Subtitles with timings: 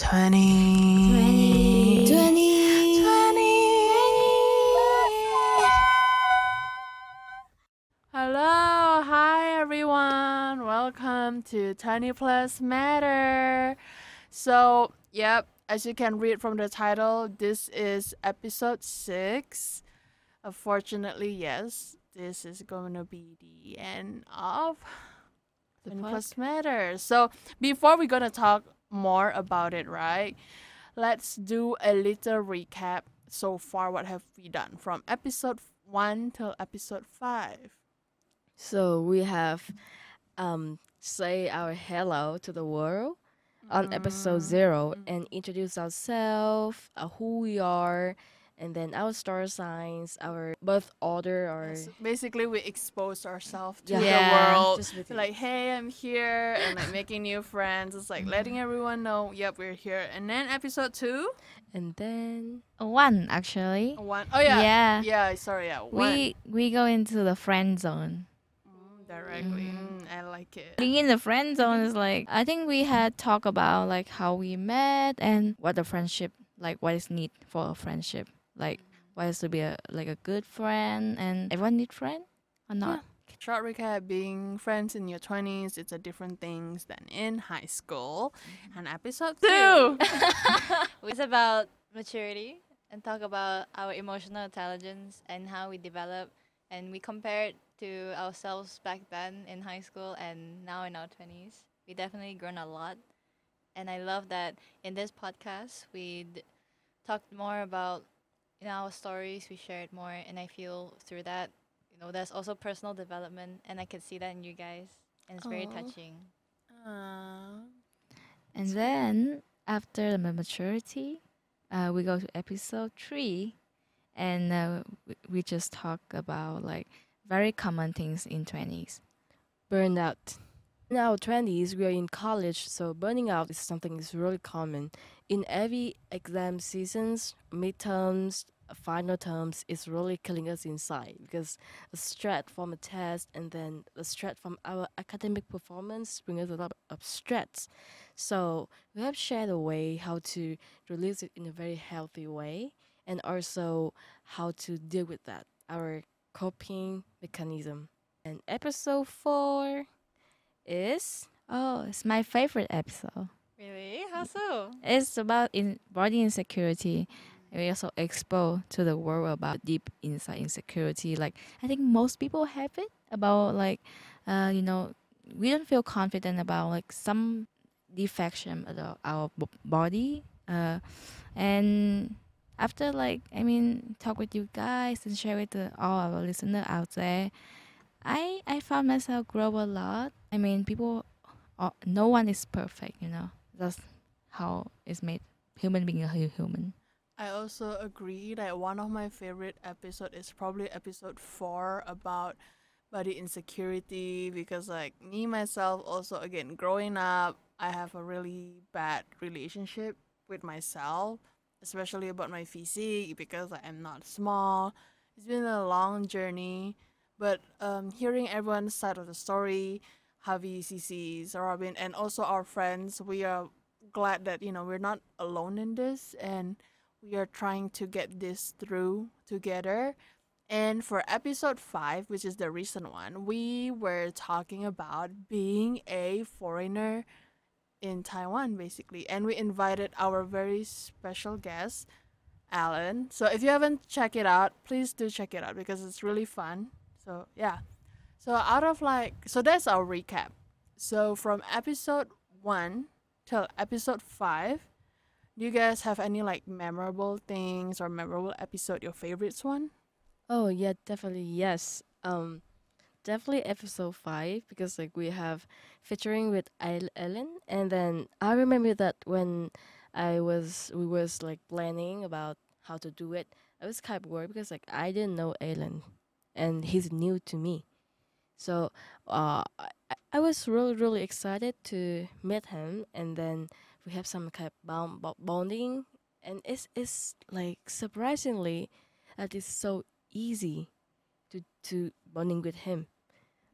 [0.00, 1.10] 20.
[1.10, 2.06] 20.
[2.06, 3.02] 20.
[3.02, 3.50] 20.
[8.10, 10.64] Hello, hi everyone.
[10.64, 13.76] Welcome to 20 Plus Matter.
[14.30, 19.82] So, yep, as you can read from the title, this is episode 6.
[20.42, 24.78] Unfortunately, yes, this is going to be the end of
[25.84, 26.96] The 20 Plus Matter.
[26.96, 27.30] So,
[27.60, 30.36] before we're going to talk more about it, right?
[30.96, 33.90] Let's do a little recap so far.
[33.90, 37.70] What have we done from episode 1 till episode 5?
[38.56, 39.70] So we have
[40.36, 43.16] um say our hello to the world
[43.70, 44.44] on episode Mm.
[44.44, 48.16] zero and introduce ourselves, uh, who we are,
[48.60, 53.94] and then our star signs, our birth order, or So basically, we expose ourselves to
[53.94, 54.00] Yeah.
[54.00, 54.32] the Yeah.
[54.32, 54.76] world.
[54.78, 57.94] just like, hey, I'm here, and like making new friends.
[57.96, 60.04] It's like letting everyone know, yep, we're here.
[60.14, 61.30] And then episode two,
[61.72, 63.94] and then One actually.
[63.96, 65.02] one, oh yeah, Yeah.
[65.02, 68.26] yeah, sorry, yeah, one We we go into the friend zone.
[68.68, 69.72] Mm, directly.
[69.72, 70.04] Mhm.
[70.04, 70.76] Mm, I like it.
[70.76, 74.34] Being in the friend zone is like I think we had talk about like how
[74.34, 78.28] we met and what the friendship like what is need for a friendship.
[78.60, 78.80] Like
[79.14, 82.24] what is to be a like a good friend and everyone need friend
[82.68, 83.02] or not?
[83.38, 88.34] Short recap: Being friends in your twenties, it's a different things than in high school.
[88.36, 88.78] Mm-hmm.
[88.78, 89.98] And episode two.
[91.08, 96.30] It's about maturity and talk about our emotional intelligence and how we develop
[96.70, 101.06] and we compare it to ourselves back then in high school and now in our
[101.06, 101.64] 20s.
[101.88, 102.98] We definitely grown a lot.
[103.74, 106.42] And I love that in this podcast we d-
[107.06, 108.04] talked more about
[108.60, 111.50] you know our stories, we shared more and I feel through that
[111.90, 114.88] you know there's also personal development and I can see that in you guys
[115.28, 115.72] and it's very Aw.
[115.82, 116.14] touching.
[116.86, 117.62] Aw.
[118.54, 121.22] And then after the maturity,
[121.70, 123.54] uh, we go to episode three,
[124.16, 126.88] and uh, we, we just talk about like
[127.28, 129.00] very common things in twenties.
[129.70, 130.38] burnout.
[130.90, 134.90] In our twenties, we are in college, so burning out is something is really common.
[135.28, 141.56] In every exam seasons, midterms, final terms is really killing us inside because
[141.92, 146.50] the stress from a test and then the stress from our academic performance bring us
[146.50, 147.68] a lot of stress.
[148.16, 150.56] So we have shared a way how to
[150.88, 152.72] release it in a very healthy way
[153.06, 156.02] and also how to deal with that, our
[156.34, 157.90] coping mechanism.
[158.24, 159.84] And episode four
[160.66, 163.28] is Oh, it's my favorite episode.
[163.58, 164.04] Really?
[164.12, 164.70] How so?
[164.84, 167.08] It's about in body insecurity.
[167.52, 171.16] We also expose to the world about deep inside insecurity.
[171.16, 173.80] Like I think most people have it about like,
[174.26, 174.94] uh, you know,
[175.34, 177.48] we don't feel confident about like some
[177.92, 180.22] defection of our b- body.
[180.46, 180.78] Uh,
[181.34, 182.14] and
[182.58, 186.64] after like I mean talk with you guys and share with the, all our listener
[186.68, 187.32] out there,
[188.04, 190.12] I I found myself grow a lot.
[190.32, 191.04] I mean people,
[191.58, 192.96] uh, no one is perfect.
[193.00, 193.78] You know that's
[194.30, 195.20] how it's made
[195.58, 196.72] human being a human.
[197.18, 202.36] I also agree that one of my favorite episode is probably episode four about
[202.90, 209.04] body insecurity because like me myself also again growing up I have a really bad
[209.20, 209.96] relationship
[210.28, 211.20] with myself,
[211.62, 214.74] especially about my physique because I am not small.
[215.16, 216.74] It's been a long journey,
[217.20, 219.82] but um, hearing everyone's side of the story,
[220.26, 223.50] Javi, Cici, Robin, and also our friends, we are
[223.92, 226.56] glad that you know we're not alone in this and
[227.02, 229.94] we are trying to get this through together.
[230.48, 236.24] And for episode 5, which is the recent one, we were talking about being a
[236.24, 237.04] foreigner
[237.80, 239.08] in Taiwan, basically.
[239.08, 241.86] And we invited our very special guest,
[242.50, 243.10] Alan.
[243.10, 246.24] So if you haven't checked it out, please do check it out because it's really
[246.24, 246.68] fun.
[247.04, 247.58] So, yeah.
[248.18, 250.30] So, out of like, so that's our recap.
[250.76, 252.08] So, from episode
[252.42, 252.86] 1
[253.26, 254.60] till episode 5,
[255.38, 259.70] do you guys have any like memorable things or memorable episode, your favorites one?
[260.28, 261.82] Oh yeah, definitely yes.
[262.04, 262.42] Um,
[263.04, 265.46] definitely episode five because like we have
[265.82, 269.50] featuring with El- Ellen, and then I remember that when
[269.94, 274.10] I was we was like planning about how to do it, I was kind of
[274.10, 275.82] worried because like I didn't know Ellen,
[276.40, 277.64] and he's new to me,
[278.36, 278.72] so
[279.06, 283.48] uh, I, I- I was really really excited to meet him, and then
[283.86, 285.84] we have some kind of bond, bonding,
[286.22, 288.70] and it's it's like surprisingly
[289.16, 290.66] that it's so easy
[291.30, 292.86] to to bonding with him.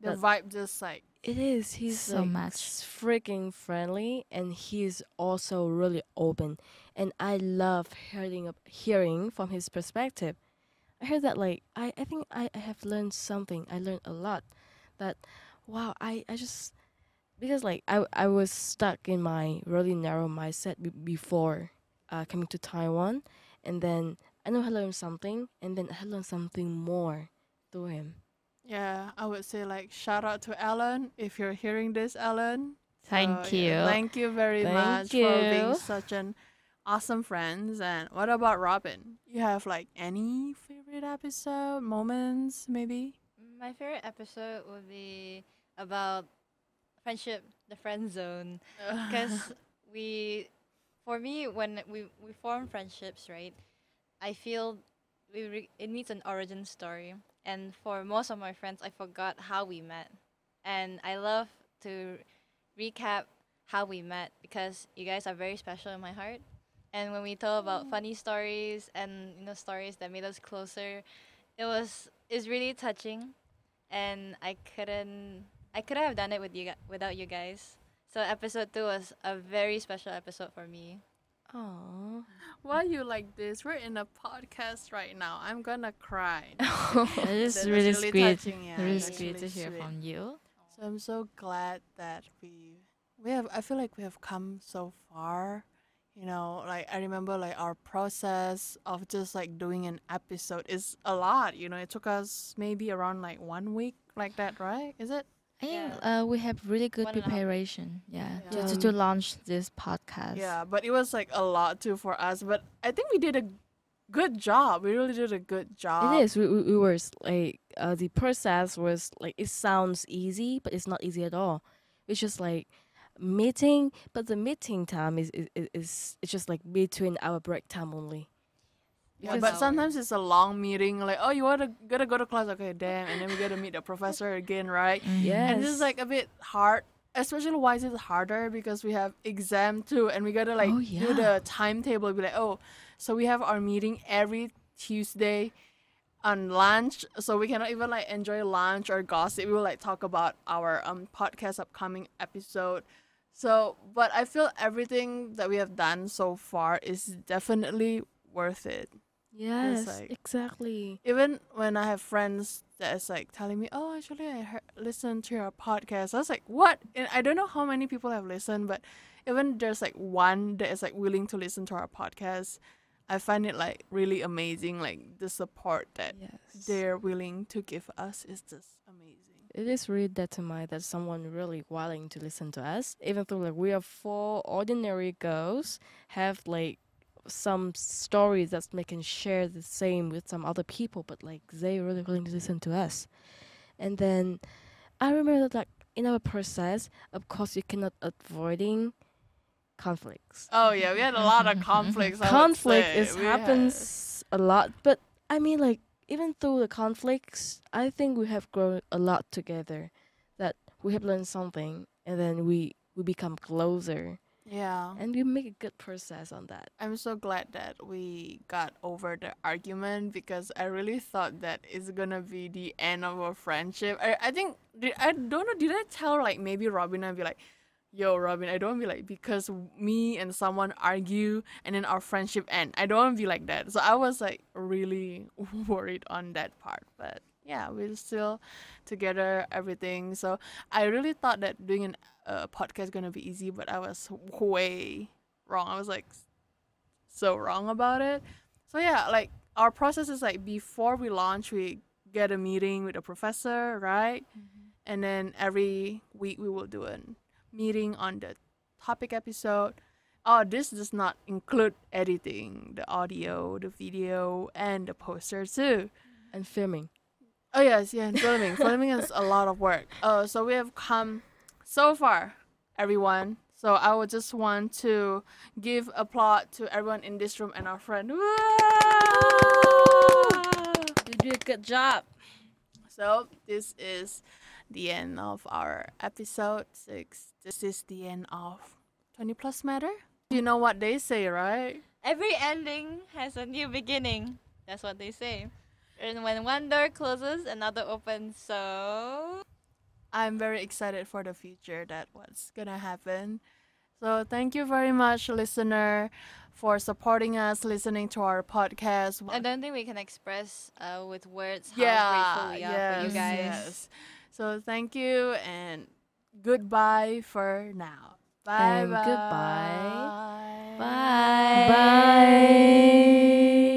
[0.00, 1.74] The But- vibe just like It is.
[1.82, 2.56] He's So like much.
[2.86, 6.56] freaking friendly, and he's also really open.
[6.94, 10.36] And I love hearing hearing from his perspective.
[11.00, 13.66] I heard that like I, I think I, I have learned something.
[13.70, 14.44] I learned a lot.
[14.98, 15.16] That
[15.66, 16.72] wow, I, I just
[17.38, 21.70] because like I I was stuck in my really narrow mindset be- before
[22.10, 23.22] uh, coming to Taiwan,
[23.64, 24.16] and then
[24.46, 27.30] I know I learned something, and then I learned something more
[27.72, 28.14] through him.
[28.64, 32.76] Yeah, I would say like shout out to Alan if you're hearing this, Alan.
[33.04, 33.62] Thank So, you.
[33.70, 36.34] yeah, thank you very Thank much for being such an
[36.86, 37.80] awesome friends.
[37.80, 39.18] And what about Robin?
[39.26, 43.14] You have like any favorite episode moments, maybe?
[43.60, 45.44] My favorite episode would be
[45.78, 46.26] about
[47.02, 48.60] friendship, the friend zone.
[49.08, 49.52] because
[49.92, 50.48] we
[51.04, 53.54] for me when we we form friendships right
[54.20, 54.76] i feel
[55.32, 59.36] we re- it needs an origin story and for most of my friends i forgot
[59.38, 60.10] how we met
[60.64, 61.48] and i love
[61.82, 62.18] to
[62.78, 63.24] recap
[63.66, 66.40] how we met because you guys are very special in my heart
[66.96, 67.90] and when we talk about oh.
[67.92, 71.04] funny stories and you know stories that made us closer
[71.60, 73.36] it was it's really touching
[73.90, 75.44] and i couldn't
[75.74, 77.76] i couldn't have done it with you without you guys
[78.16, 81.00] so episode two was a very special episode for me.
[81.52, 82.24] Oh,
[82.62, 83.62] Why you like this?
[83.62, 85.38] We're in a podcast right now.
[85.42, 86.54] I'm gonna cry.
[87.20, 88.22] It is really really sweet.
[88.22, 89.82] touching, yeah, really that's sweet to hear sweet.
[89.82, 90.40] from you.
[90.74, 92.80] So I'm so glad that we
[93.22, 95.66] we have I feel like we have come so far.
[96.18, 100.96] You know, like I remember like our process of just like doing an episode is
[101.04, 101.76] a lot, you know.
[101.76, 104.94] It took us maybe around like one week like that, right?
[104.98, 105.26] Is it?
[105.62, 105.72] I think
[106.02, 106.20] Yeah.
[106.20, 108.02] uh, we have really good One and a half preparation.
[108.08, 108.50] Yeah, Yeah.
[108.62, 110.36] To, to, to launch this podcast.
[110.36, 113.36] Yeah, but it was like a lot too for us, but I think we did
[113.36, 113.44] a
[114.10, 114.84] good job.
[114.84, 116.14] We really did a good job.
[116.14, 116.36] It is.
[116.36, 120.86] We, we, we were like uh, the process was like it sounds easy, but it's
[120.86, 121.62] not easy at all.
[122.08, 122.68] It's just like
[123.18, 127.68] meeting, but the meeting time is is, is, is it's just like between our break
[127.68, 128.28] time only.
[129.18, 131.00] Yeah, but sometimes it's a long meeting.
[131.00, 132.48] Like, oh, you wanna gotta go to class?
[132.48, 135.02] Okay, damn, and then we gotta meet the professor again, right?
[135.02, 135.24] Mhm.
[135.24, 135.48] Yeah.
[135.50, 136.84] And this is like a bit hard.
[137.14, 138.50] Especially why is it harder?
[138.50, 142.12] Because we have exam too, and we gotta like Oh, do the timetable.
[142.12, 142.58] Be like, oh,
[142.98, 145.50] so we have our meeting every Tuesday
[146.22, 149.46] on lunch, so we cannot even like enjoy lunch or gossip.
[149.46, 152.82] We will like talk about our um podcast upcoming episode.
[153.38, 158.00] So, but I feel everything that we have done so far is definitely
[158.32, 158.88] worth it.
[159.30, 161.00] Yes, like- exactly.
[161.04, 165.24] Even when I have friends that is like telling me, "Oh, actually, I heard, listened
[165.24, 168.24] to your podcast," I was like, "What?" And I don't know how many people have
[168.24, 168.80] listened, but
[169.28, 172.58] even there's like one that is like willing to listen to our podcast,
[173.10, 174.80] I find it like really amazing.
[174.80, 176.64] Like the support that Yes.
[176.66, 179.35] they're willing to give us is just amazing.
[179.56, 183.24] It is really that to mind that someone really willing to listen to us, even
[183.26, 186.78] though like we are four ordinary girls, have like
[187.26, 191.80] some stories that they can share the same with some other people, but like they
[191.80, 193.08] really willing to listen to us.
[193.78, 194.40] And then
[195.00, 198.92] I remember that like in our process, of course, you cannot avoiding
[199.78, 200.48] conflicts.
[200.52, 202.20] Oh yeah, we had a lot of conflicts.
[202.20, 205.00] Conflict is We had- happens a lot, but
[205.30, 209.90] I mean like even through the conflicts, I think we have grown a lot together.
[210.38, 214.94] That we have learned something, and then we we become closer, Yeah.
[214.98, 216.70] and we make a good process on that.
[216.80, 221.90] I'm so glad that we got over the argument because I really thought that it's
[221.90, 223.98] gonna be the end of our friendship.
[224.00, 225.54] I, I think did, I don't know.
[225.58, 227.38] Did I tell like maybe Robin and be like,
[227.92, 232.00] "Yo, Robin, I don't wanna be like because me and someone argue and then our
[232.00, 232.74] friendship end.
[232.76, 235.26] I don't want to be like that." So I was like really
[235.66, 238.40] worried on that part, but yeah, we're still
[238.84, 240.14] together, everything.
[240.14, 240.38] So
[240.72, 244.08] I really thought that doing an uh, podcast gonna be easy, but I was
[244.40, 245.08] way
[245.48, 245.68] wrong.
[245.68, 246.06] I was like
[247.08, 248.22] so wrong about it.
[248.70, 251.80] So yeah, like our process is like before we launch, we
[252.12, 254.24] get a meeting with a professor, right?
[254.86, 256.98] And then every week we will do a
[257.56, 258.36] meeting on the
[258.84, 259.74] topic episode.
[260.24, 265.90] Oh, this does not include editing, the audio, the video, and the poster too.
[266.32, 266.88] And filming.
[267.54, 268.56] Oh yes, yeah, filming.
[268.64, 269.86] filming is a lot of work.
[270.02, 271.22] Uh, so we have come
[271.64, 272.34] so far,
[272.78, 273.38] everyone.
[273.54, 275.22] So I would just want to
[275.58, 278.10] give applause to everyone in this room and our friend.
[278.10, 278.18] You
[281.18, 282.04] did a good job.
[282.88, 284.22] So this is
[284.70, 287.32] the end of our episode six.
[287.44, 288.58] This is the end of
[289.16, 289.92] 20 Plus Matter.
[290.30, 291.82] You know what they say, right?
[292.02, 294.38] Every ending has a new beginning.
[294.66, 295.46] That's what they say.
[295.98, 298.36] And when one door closes, another opens.
[298.36, 299.42] So.
[300.12, 303.40] I'm very excited for the future that what's gonna happen.
[304.00, 306.10] So thank you very much, listener,
[306.52, 309.22] for supporting us, listening to our podcast.
[309.28, 312.94] I don't think we can express uh, with words how yeah, grateful we are yes,
[312.94, 313.38] for you guys.
[313.38, 313.88] Yes.
[314.36, 315.86] So thank you and
[316.42, 318.18] goodbye for now.
[318.44, 319.02] Bye and bye.
[319.02, 320.12] Goodbye.
[320.76, 320.78] Bye.
[320.78, 321.66] Bye.
[321.68, 323.72] bye.